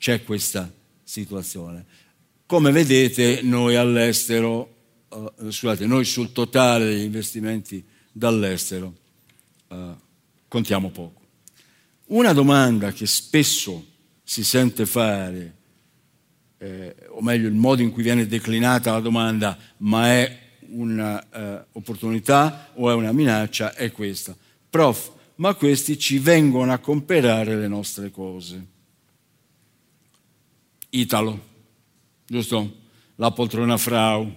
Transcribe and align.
c'è 0.00 0.24
questa 0.24 0.72
situazione. 1.04 1.84
Come 2.46 2.72
vedete 2.72 3.42
noi 3.42 3.76
all'estero, 3.76 4.76
uh, 5.08 5.50
scusate, 5.50 5.84
noi 5.84 6.06
sul 6.06 6.32
totale 6.32 6.86
degli 6.86 7.02
investimenti 7.02 7.84
dall'estero 8.10 8.94
uh, 9.68 9.94
contiamo 10.48 10.88
poco. 10.88 11.20
Una 12.06 12.32
domanda 12.32 12.92
che 12.92 13.06
spesso 13.06 13.86
si 14.22 14.42
sente 14.42 14.86
fare, 14.86 15.56
eh, 16.56 16.96
o 17.08 17.20
meglio 17.20 17.46
il 17.46 17.54
modo 17.54 17.82
in 17.82 17.92
cui 17.92 18.02
viene 18.02 18.26
declinata 18.26 18.92
la 18.92 19.00
domanda, 19.00 19.58
ma 19.78 20.08
è 20.08 20.38
un'opportunità 20.70 22.70
uh, 22.72 22.84
o 22.84 22.90
è 22.90 22.94
una 22.94 23.12
minaccia, 23.12 23.74
è 23.74 23.92
questa. 23.92 24.34
Prof, 24.70 25.12
ma 25.36 25.54
questi 25.54 25.98
ci 25.98 26.18
vengono 26.18 26.72
a 26.72 26.78
comprare 26.78 27.54
le 27.54 27.68
nostre 27.68 28.10
cose. 28.10 28.78
Italo, 30.90 31.40
giusto? 32.26 32.78
La 33.16 33.30
poltrona 33.30 33.76
Frau, 33.76 34.34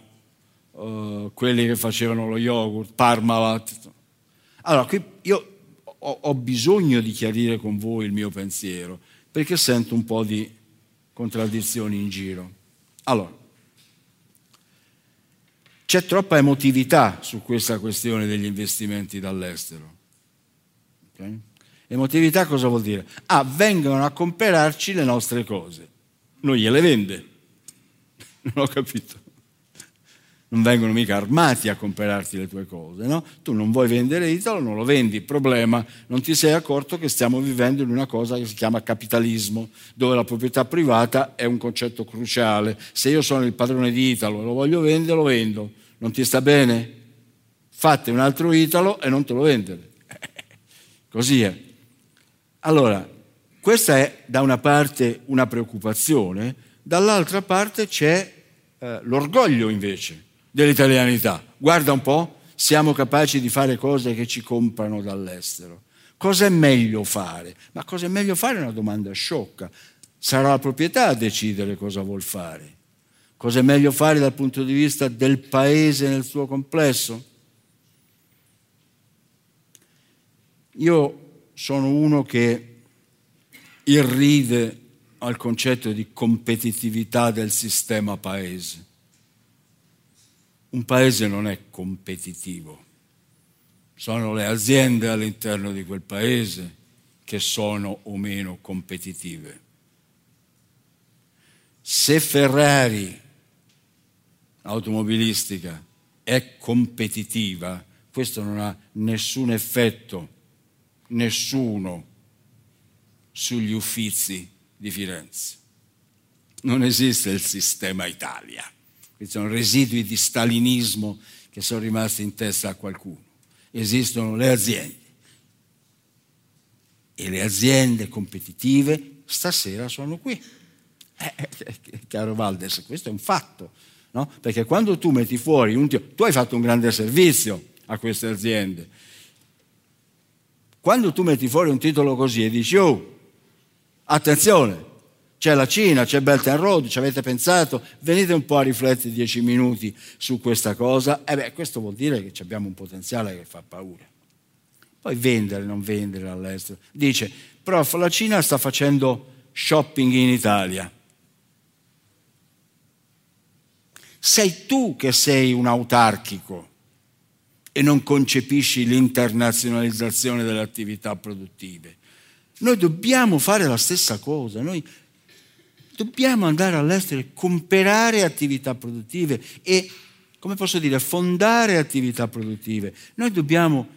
uh, 0.71 1.31
quelli 1.33 1.65
che 1.65 1.75
facevano 1.75 2.27
lo 2.27 2.37
yogurt, 2.37 2.93
Parmalat. 2.93 3.91
Allora, 4.63 4.85
qui 4.85 5.03
io 5.23 5.57
ho, 5.85 6.17
ho 6.21 6.33
bisogno 6.35 6.99
di 7.01 7.11
chiarire 7.11 7.57
con 7.57 7.77
voi 7.77 8.05
il 8.05 8.11
mio 8.11 8.29
pensiero, 8.29 8.99
perché 9.31 9.57
sento 9.57 9.95
un 9.95 10.03
po' 10.03 10.23
di 10.23 10.51
contraddizioni 11.13 11.95
in 11.99 12.09
giro. 12.09 12.51
Allora, 13.05 13.41
c'è 15.85 16.05
troppa 16.05 16.37
emotività 16.37 17.19
su 17.21 17.41
questa 17.41 17.79
questione 17.79 18.25
degli 18.25 18.45
investimenti 18.45 19.19
dall'estero. 19.19 19.95
Okay? 21.13 21.39
Emotività 21.87 22.45
cosa 22.47 22.67
vuol 22.67 22.81
dire? 22.81 23.07
Ah, 23.27 23.43
vengono 23.43 24.03
a 24.03 24.11
comprarci 24.11 24.93
le 24.93 25.03
nostre 25.03 25.43
cose. 25.43 25.89
Non 26.43 26.55
gliele 26.55 26.81
vende. 26.81 27.25
Non 28.53 28.65
ho 28.65 28.67
capito. 28.67 29.21
Non 30.49 30.61
vengono 30.61 30.91
mica 30.91 31.15
armati 31.15 31.67
a 31.69 31.75
comprarti 31.75 32.37
le 32.37 32.47
tue 32.47 32.67
cose, 32.67 33.07
no? 33.07 33.25
Tu 33.41 33.53
non 33.53 33.71
vuoi 33.71 33.87
vendere 33.87 34.29
Italo, 34.29 34.59
non 34.59 34.75
lo 34.75 34.83
vendi. 34.83 35.21
Problema, 35.21 35.83
non 36.07 36.21
ti 36.21 36.35
sei 36.35 36.51
accorto 36.51 36.99
che 36.99 37.09
stiamo 37.09 37.39
vivendo 37.39 37.81
in 37.81 37.89
una 37.89 38.05
cosa 38.05 38.37
che 38.37 38.45
si 38.45 38.53
chiama 38.53 38.83
capitalismo, 38.83 39.69
dove 39.95 40.15
la 40.15 40.23
proprietà 40.23 40.63
privata 40.65 41.33
è 41.35 41.45
un 41.45 41.57
concetto 41.57 42.05
cruciale. 42.05 42.77
Se 42.91 43.09
io 43.09 43.23
sono 43.23 43.45
il 43.45 43.53
padrone 43.53 43.91
di 43.91 44.11
Italo 44.11 44.41
e 44.41 44.43
lo 44.43 44.53
voglio 44.53 44.81
vendere, 44.81 45.15
lo 45.15 45.23
vendo. 45.23 45.71
Non 45.97 46.11
ti 46.11 46.23
sta 46.23 46.39
bene? 46.41 47.01
Fate 47.69 48.11
un 48.11 48.19
altro 48.19 48.51
Italo 48.51 49.01
e 49.01 49.09
non 49.09 49.23
te 49.23 49.33
lo 49.33 49.41
vendere. 49.41 49.89
Così 51.09 51.41
è. 51.41 51.57
Allora, 52.59 53.09
questa 53.63 53.97
è 53.97 54.23
da 54.25 54.41
una 54.41 54.57
parte 54.57 55.21
una 55.27 55.47
preoccupazione, 55.47 56.53
dall'altra 56.81 57.41
parte 57.41 57.87
c'è 57.87 58.43
eh, 58.77 58.99
l'orgoglio 59.03 59.69
invece 59.69 60.21
dell'italianità. 60.51 61.41
Guarda 61.57 61.93
un 61.93 62.01
po', 62.01 62.39
siamo 62.55 62.91
capaci 62.91 63.39
di 63.39 63.47
fare 63.47 63.77
cose 63.77 64.15
che 64.15 64.27
ci 64.27 64.41
comprano 64.41 65.01
dall'estero. 65.01 65.83
Cosa 66.17 66.47
è 66.47 66.49
meglio 66.49 67.05
fare? 67.05 67.55
Ma 67.71 67.85
cosa 67.85 68.07
è 68.07 68.09
meglio 68.09 68.35
fare 68.35 68.57
è 68.57 68.61
una 68.63 68.71
domanda 68.73 69.13
sciocca. 69.13 69.71
Sarà 70.17 70.49
la 70.49 70.59
proprietà 70.59 71.07
a 71.07 71.13
decidere 71.13 71.77
cosa 71.77 72.01
vuol 72.01 72.21
fare. 72.21 72.75
Cosa 73.37 73.59
è 73.59 73.61
meglio 73.61 73.93
fare 73.93 74.19
dal 74.19 74.33
punto 74.33 74.65
di 74.65 74.73
vista 74.73 75.07
del 75.07 75.39
paese 75.39 76.09
nel 76.09 76.25
suo 76.25 76.47
complesso? 76.47 77.23
Io 80.73 81.45
sono 81.53 81.87
uno 81.87 82.23
che 82.23 82.71
irride 83.85 84.79
al 85.19 85.37
concetto 85.37 85.91
di 85.91 86.11
competitività 86.13 87.31
del 87.31 87.51
sistema 87.51 88.17
paese. 88.17 88.85
Un 90.69 90.83
paese 90.85 91.27
non 91.27 91.47
è 91.47 91.69
competitivo, 91.69 92.83
sono 93.93 94.33
le 94.33 94.45
aziende 94.45 95.07
all'interno 95.07 95.71
di 95.71 95.85
quel 95.85 96.01
paese 96.01 96.81
che 97.23 97.39
sono 97.39 97.99
o 98.03 98.17
meno 98.17 98.57
competitive. 98.59 99.61
Se 101.79 102.19
Ferrari 102.19 103.19
automobilistica 104.63 105.83
è 106.23 106.57
competitiva, 106.57 107.85
questo 108.11 108.43
non 108.43 108.59
ha 108.59 108.77
nessun 108.93 109.51
effetto 109.51 110.29
nessuno 111.09 112.11
sugli 113.33 113.73
uffizi 113.73 114.47
di 114.77 114.91
Firenze. 114.91 115.57
Non 116.61 116.83
esiste 116.83 117.31
il 117.31 117.41
sistema 117.41 118.05
Italia. 118.05 118.63
Questi 119.17 119.33
sono 119.33 119.49
residui 119.49 120.03
di 120.03 120.15
stalinismo 120.15 121.19
che 121.49 121.61
sono 121.61 121.81
rimasti 121.81 122.21
in 122.21 122.35
testa 122.35 122.69
a 122.69 122.75
qualcuno. 122.75 123.21
Esistono 123.71 124.35
le 124.35 124.49
aziende. 124.49 125.01
E 127.15 127.29
le 127.29 127.41
aziende 127.41 128.07
competitive 128.07 129.23
stasera 129.25 129.89
sono 129.89 130.17
qui. 130.17 130.41
Eh, 131.17 131.33
eh, 131.35 131.49
eh 131.83 131.99
caro 132.07 132.33
Valdes, 132.35 132.83
questo 132.85 133.09
è 133.09 133.11
un 133.11 133.19
fatto. 133.19 133.71
No? 134.11 134.31
Perché 134.39 134.63
quando 134.63 134.97
tu 134.97 135.09
metti 135.09 135.37
fuori 135.37 135.73
un 135.73 135.89
tio, 135.89 136.13
tu 136.13 136.23
hai 136.23 136.31
fatto 136.31 136.55
un 136.55 136.61
grande 136.61 136.91
servizio 136.91 137.71
a 137.87 137.97
queste 137.97 138.27
aziende, 138.27 138.87
quando 140.79 141.13
tu 141.13 141.23
metti 141.23 141.47
fuori 141.47 141.69
un 141.69 141.79
titolo 141.79 142.15
così 142.15 142.43
e 142.43 142.49
dici, 142.49 142.75
oh, 142.77 143.13
attenzione, 144.05 144.91
c'è 145.37 145.55
la 145.55 145.67
Cina, 145.67 146.05
c'è 146.05 146.21
Belt 146.21 146.47
and 146.47 146.59
Road, 146.59 146.87
ci 146.87 146.97
avete 146.99 147.21
pensato, 147.21 147.81
venite 147.99 148.31
un 148.31 148.45
po' 148.45 148.57
a 148.57 148.61
riflettere 148.61 149.13
dieci 149.13 149.41
minuti 149.41 149.93
su 150.17 150.39
questa 150.39 150.73
cosa, 150.73 151.25
e 151.25 151.35
beh, 151.35 151.51
questo 151.51 151.81
vuol 151.81 151.95
dire 151.95 152.25
che 152.25 152.41
abbiamo 152.41 152.67
un 152.67 152.73
potenziale 152.73 153.35
che 153.35 153.43
fa 153.43 153.61
paura. 153.61 154.07
Poi 155.01 155.15
vendere, 155.15 155.65
non 155.65 155.81
vendere 155.81 156.29
all'estero. 156.29 156.79
Dice, 156.93 157.29
prof, 157.61 157.93
la 157.95 158.07
Cina 158.07 158.41
sta 158.41 158.57
facendo 158.57 159.31
shopping 159.51 160.13
in 160.13 160.29
Italia. 160.29 160.89
Sei 164.17 164.65
tu 164.65 164.95
che 164.95 165.11
sei 165.11 165.51
un 165.51 165.67
autarchico 165.67 166.69
e 167.73 167.81
non 167.81 168.01
concepisci 168.01 168.85
l'internazionalizzazione 168.85 170.43
delle 170.43 170.61
attività 170.61 171.17
produttive. 171.17 171.97
Noi 172.59 172.77
dobbiamo 172.77 173.39
fare 173.39 173.65
la 173.65 173.77
stessa 173.77 174.19
cosa, 174.19 174.61
noi 174.61 174.85
dobbiamo 175.95 176.45
andare 176.45 176.75
all'estero 176.75 177.19
e 177.19 177.33
comprare 177.33 178.21
attività 178.23 178.75
produttive 178.75 179.41
e, 179.61 179.89
come 180.39 180.55
posso 180.55 180.79
dire, 180.79 180.99
fondare 180.99 181.77
attività 181.77 182.27
produttive. 182.27 182.93
Noi 183.15 183.31
dobbiamo, 183.31 183.87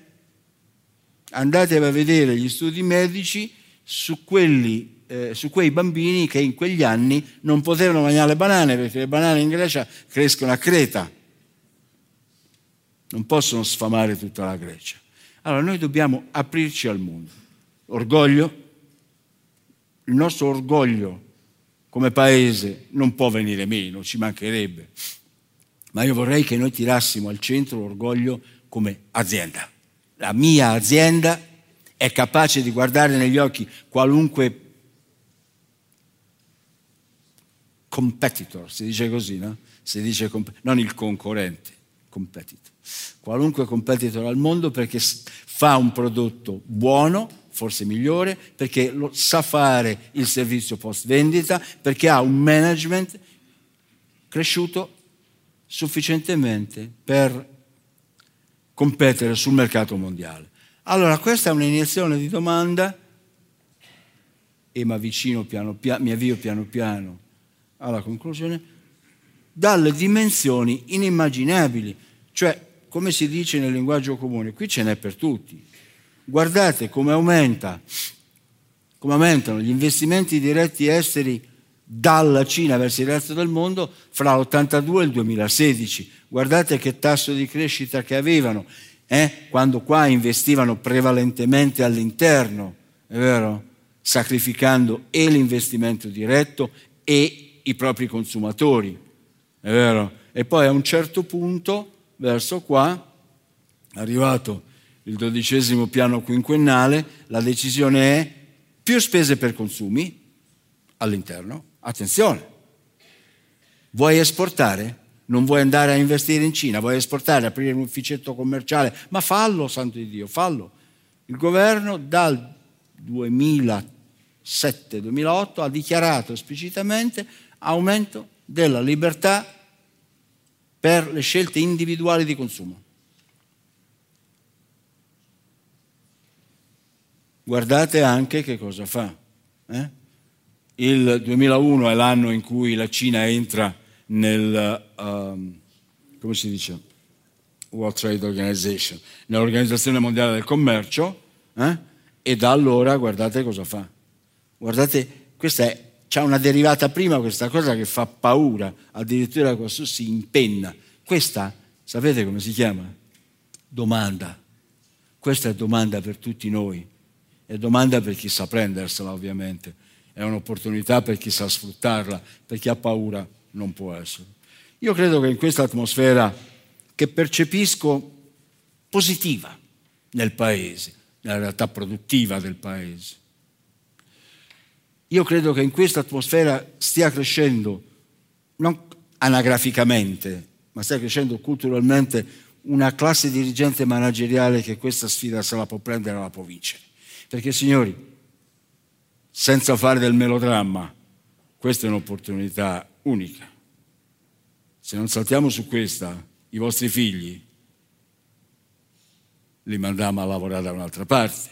Andate 1.31 1.77
a 1.77 1.91
vedere 1.91 2.37
gli 2.37 2.47
studi 2.47 2.83
medici 2.83 3.51
su 3.83 4.23
quelli 4.23 4.93
eh, 5.07 5.33
su 5.33 5.49
quei 5.49 5.71
bambini 5.71 6.27
che 6.27 6.39
in 6.39 6.55
quegli 6.55 6.83
anni 6.83 7.23
non 7.41 7.61
potevano 7.61 8.01
mangiare 8.01 8.29
le 8.29 8.35
banane 8.35 8.75
perché 8.75 8.99
le 8.99 9.07
banane 9.07 9.39
in 9.39 9.49
Grecia 9.49 9.87
crescono 10.07 10.51
a 10.51 10.57
Creta, 10.57 11.09
non 13.09 13.25
possono 13.25 13.63
sfamare 13.63 14.17
tutta 14.17 14.45
la 14.45 14.55
Grecia. 14.55 14.97
Allora 15.45 15.61
noi 15.61 15.77
dobbiamo 15.77 16.25
aprirci 16.31 16.87
al 16.87 16.97
mondo. 16.97 17.29
Orgoglio, 17.87 18.63
il 20.05 20.13
nostro 20.13 20.47
orgoglio 20.47 21.23
come 21.89 22.09
paese 22.09 22.87
non 22.89 23.13
può 23.13 23.29
venire 23.29 23.65
meno, 23.65 24.03
ci 24.03 24.17
mancherebbe, 24.17 24.89
ma 25.91 26.03
io 26.03 26.15
vorrei 26.15 26.43
che 26.43 26.57
noi 26.57 26.71
tirassimo 26.71 27.29
al 27.29 27.39
centro 27.39 27.79
l'orgoglio 27.79 28.41
come 28.67 29.03
azienda. 29.11 29.69
La 30.15 30.33
mia 30.33 30.71
azienda 30.71 31.39
è 31.95 32.11
capace 32.11 32.63
di 32.63 32.71
guardare 32.71 33.15
negli 33.15 33.37
occhi 33.37 33.69
qualunque 33.87 34.61
competitor, 37.87 38.71
si 38.71 38.85
dice 38.85 39.09
così, 39.11 39.37
no? 39.37 39.57
Si 39.83 40.01
dice 40.01 40.27
comp- 40.27 40.51
non 40.63 40.79
il 40.79 40.95
concorrente, 40.95 41.71
competitor. 42.15 42.71
Qualunque 43.19 43.65
competitor 43.65 44.25
al 44.25 44.37
mondo 44.37 44.71
perché 44.71 44.99
fa 44.99 45.75
un 45.75 45.91
prodotto 45.91 46.61
buono, 46.63 47.29
forse 47.49 47.83
migliore, 47.83 48.37
perché 48.55 48.89
lo, 48.89 49.11
sa 49.11 49.41
fare 49.41 50.11
il 50.13 50.25
servizio 50.25 50.77
post 50.77 51.07
vendita, 51.07 51.61
perché 51.81 52.07
ha 52.07 52.21
un 52.21 52.37
management 52.37 53.19
cresciuto 54.29 54.93
sufficientemente 55.65 56.89
per 57.03 57.53
competere 58.73 59.35
sul 59.35 59.51
mercato 59.51 59.97
mondiale. 59.97 60.49
Allora, 60.83 61.17
questa 61.17 61.49
è 61.49 61.53
un'iniezione 61.53 62.17
di 62.17 62.29
domanda 62.29 62.97
e 64.71 64.85
mi 64.85 65.45
piano 65.45 65.75
piano, 65.75 65.77
mi 65.99 66.11
avvio 66.11 66.37
piano 66.37 66.63
piano 66.63 67.19
alla 67.77 68.01
conclusione, 68.01 68.61
dalle 69.57 69.93
dimensioni 69.93 70.83
inimmaginabili, 70.87 71.95
cioè 72.33 72.59
come 72.89 73.11
si 73.11 73.29
dice 73.29 73.57
nel 73.57 73.71
linguaggio 73.71 74.17
comune, 74.17 74.51
qui 74.51 74.67
ce 74.67 74.83
n'è 74.83 74.97
per 74.97 75.15
tutti. 75.15 75.63
Guardate 76.25 76.89
come 76.89 77.13
aumenta, 77.13 77.81
come 78.97 79.13
aumentano 79.13 79.61
gli 79.61 79.69
investimenti 79.69 80.41
diretti 80.41 80.87
esteri 80.87 81.41
dalla 81.85 82.45
Cina 82.45 82.75
verso 82.75 82.99
il 83.01 83.07
resto 83.07 83.33
del 83.33 83.47
mondo 83.47 83.89
fra 84.09 84.35
l'82 84.35 84.99
e 84.99 85.03
il 85.03 85.11
2016. 85.11 86.11
Guardate 86.27 86.77
che 86.77 86.99
tasso 86.99 87.33
di 87.33 87.47
crescita 87.47 88.03
che 88.03 88.15
avevano, 88.15 88.65
eh? 89.07 89.47
quando 89.49 89.79
qua 89.81 90.07
investivano 90.07 90.75
prevalentemente 90.75 91.81
all'interno, 91.81 92.75
è 93.07 93.17
vero? 93.17 93.63
Sacrificando 94.01 95.05
e 95.11 95.29
l'investimento 95.29 96.09
diretto 96.09 96.71
e 97.05 97.59
i 97.63 97.75
propri 97.75 98.07
consumatori, 98.07 99.03
è 99.65 99.71
vero? 99.71 100.11
E 100.31 100.45
poi 100.45 100.67
a 100.67 100.71
un 100.71 100.83
certo 100.83 101.23
punto, 101.23 102.11
verso 102.17 102.61
qua, 102.61 103.13
arrivato 103.95 104.61
il 105.03 105.15
dodicesimo 105.15 105.87
piano 105.87 106.21
quinquennale, 106.21 107.23
la 107.27 107.39
decisione 107.41 108.19
è 108.19 108.31
più 108.83 108.99
spese 108.99 109.37
per 109.37 109.55
consumi 109.55 110.21
all'interno, 110.97 111.63
attenzione, 111.79 112.47
vuoi 113.89 114.19
esportare? 114.19 114.99
Non 115.25 115.45
vuoi 115.45 115.61
andare 115.61 115.93
a 115.93 115.95
investire 115.95 116.43
in 116.43 116.53
Cina, 116.53 116.79
vuoi 116.79 116.97
esportare, 116.97 117.47
aprire 117.47 117.71
un 117.71 117.81
ufficetto 117.81 118.35
commerciale, 118.35 118.95
ma 119.09 119.19
fallo, 119.19 119.67
santo 119.67 119.97
di 119.97 120.07
Dio, 120.07 120.27
fallo. 120.27 120.73
Il 121.25 121.37
governo 121.37 121.97
dal 121.97 122.53
2007-2008 123.03 125.61
ha 125.61 125.69
dichiarato 125.69 126.33
esplicitamente 126.33 127.25
aumento 127.57 128.33
della 128.45 128.79
libertà 128.79 129.45
per 130.79 131.11
le 131.11 131.21
scelte 131.21 131.59
individuali 131.59 132.23
di 132.23 132.35
consumo. 132.35 132.83
Guardate 137.43 138.01
anche 138.01 138.43
che 138.43 138.57
cosa 138.57 138.85
fa. 138.85 139.15
Eh? 139.67 139.89
Il 140.75 141.21
2001 141.23 141.89
è 141.89 141.93
l'anno 141.93 142.31
in 142.31 142.41
cui 142.41 142.75
la 142.75 142.89
Cina 142.89 143.27
entra 143.27 143.73
nel, 144.07 144.91
um, 144.97 145.59
come 146.19 146.33
si 146.33 146.49
dice, 146.49 146.79
World 147.69 147.95
Trade 147.95 148.25
Organization, 148.25 148.99
nell'Organizzazione 149.27 149.99
Mondiale 149.99 150.33
del 150.33 150.43
Commercio, 150.43 151.21
eh? 151.55 151.77
e 152.21 152.35
da 152.35 152.51
allora 152.51 152.97
guardate 152.97 153.43
cosa 153.43 153.63
fa. 153.63 153.87
Guardate, 154.57 155.27
questa 155.37 155.65
è, 155.65 155.84
c'è 156.07 156.21
una 156.21 156.37
derivata 156.37 156.89
prima 156.89 157.19
questa 157.19 157.49
cosa 157.49 157.75
che 157.75 157.85
fa 157.85 158.05
paura, 158.05 158.73
addirittura 158.91 159.55
questo 159.55 159.85
si 159.85 160.07
impenna. 160.09 160.73
Questa, 161.03 161.53
sapete 161.83 162.23
come 162.25 162.39
si 162.39 162.51
chiama? 162.51 162.91
Domanda. 163.67 164.39
Questa 165.19 165.49
è 165.49 165.55
domanda 165.55 166.01
per 166.01 166.17
tutti 166.17 166.49
noi 166.49 166.93
è 167.45 167.57
domanda 167.57 168.01
per 168.01 168.15
chi 168.15 168.27
sa 168.27 168.47
prendersela 168.47 169.11
ovviamente, 169.11 169.73
è 170.13 170.23
un'opportunità 170.23 171.01
per 171.01 171.17
chi 171.17 171.29
sa 171.29 171.47
sfruttarla, 171.47 172.21
per 172.45 172.57
chi 172.57 172.69
ha 172.69 172.75
paura 172.75 173.27
non 173.51 173.73
può 173.73 173.93
essere. 173.93 174.27
Io 174.79 174.93
credo 174.93 175.19
che 175.19 175.27
in 175.27 175.37
questa 175.37 175.63
atmosfera 175.63 176.33
che 176.95 177.07
percepisco 177.07 178.13
positiva 178.89 179.57
nel 180.11 180.31
Paese, 180.31 180.93
nella 181.21 181.37
realtà 181.37 181.67
produttiva 181.67 182.39
del 182.39 182.55
Paese, 182.55 183.15
io 185.07 185.23
credo 185.23 185.53
che 185.53 185.61
in 185.61 185.71
questa 185.71 185.99
atmosfera 186.01 186.73
stia 186.77 187.11
crescendo, 187.11 187.83
non 188.57 188.79
anagraficamente, 189.19 190.47
ma 190.71 190.81
stia 190.81 190.99
crescendo 190.99 191.37
culturalmente 191.39 192.43
una 192.63 192.93
classe 192.95 193.29
dirigente 193.29 193.85
manageriale 193.85 194.61
che 194.61 194.77
questa 194.77 195.07
sfida 195.07 195.41
se 195.41 195.55
la 195.55 195.65
può 195.65 195.77
prendere 195.77 196.17
e 196.17 196.19
la 196.19 196.29
può 196.29 196.43
vincere. 196.43 196.81
Perché 197.27 197.51
signori, 197.51 197.95
senza 199.29 199.75
fare 199.75 199.99
del 199.99 200.13
melodramma, 200.13 200.93
questa 201.57 201.85
è 201.85 201.89
un'opportunità 201.89 202.87
unica. 203.03 203.47
Se 204.79 204.97
non 204.97 205.07
saltiamo 205.07 205.49
su 205.49 205.67
questa, 205.67 206.25
i 206.49 206.57
vostri 206.57 206.89
figli 206.89 207.43
li 209.63 209.77
mandiamo 209.77 210.21
a 210.21 210.25
lavorare 210.25 210.63
da 210.63 210.71
un'altra 210.71 211.05
parte. 211.05 211.49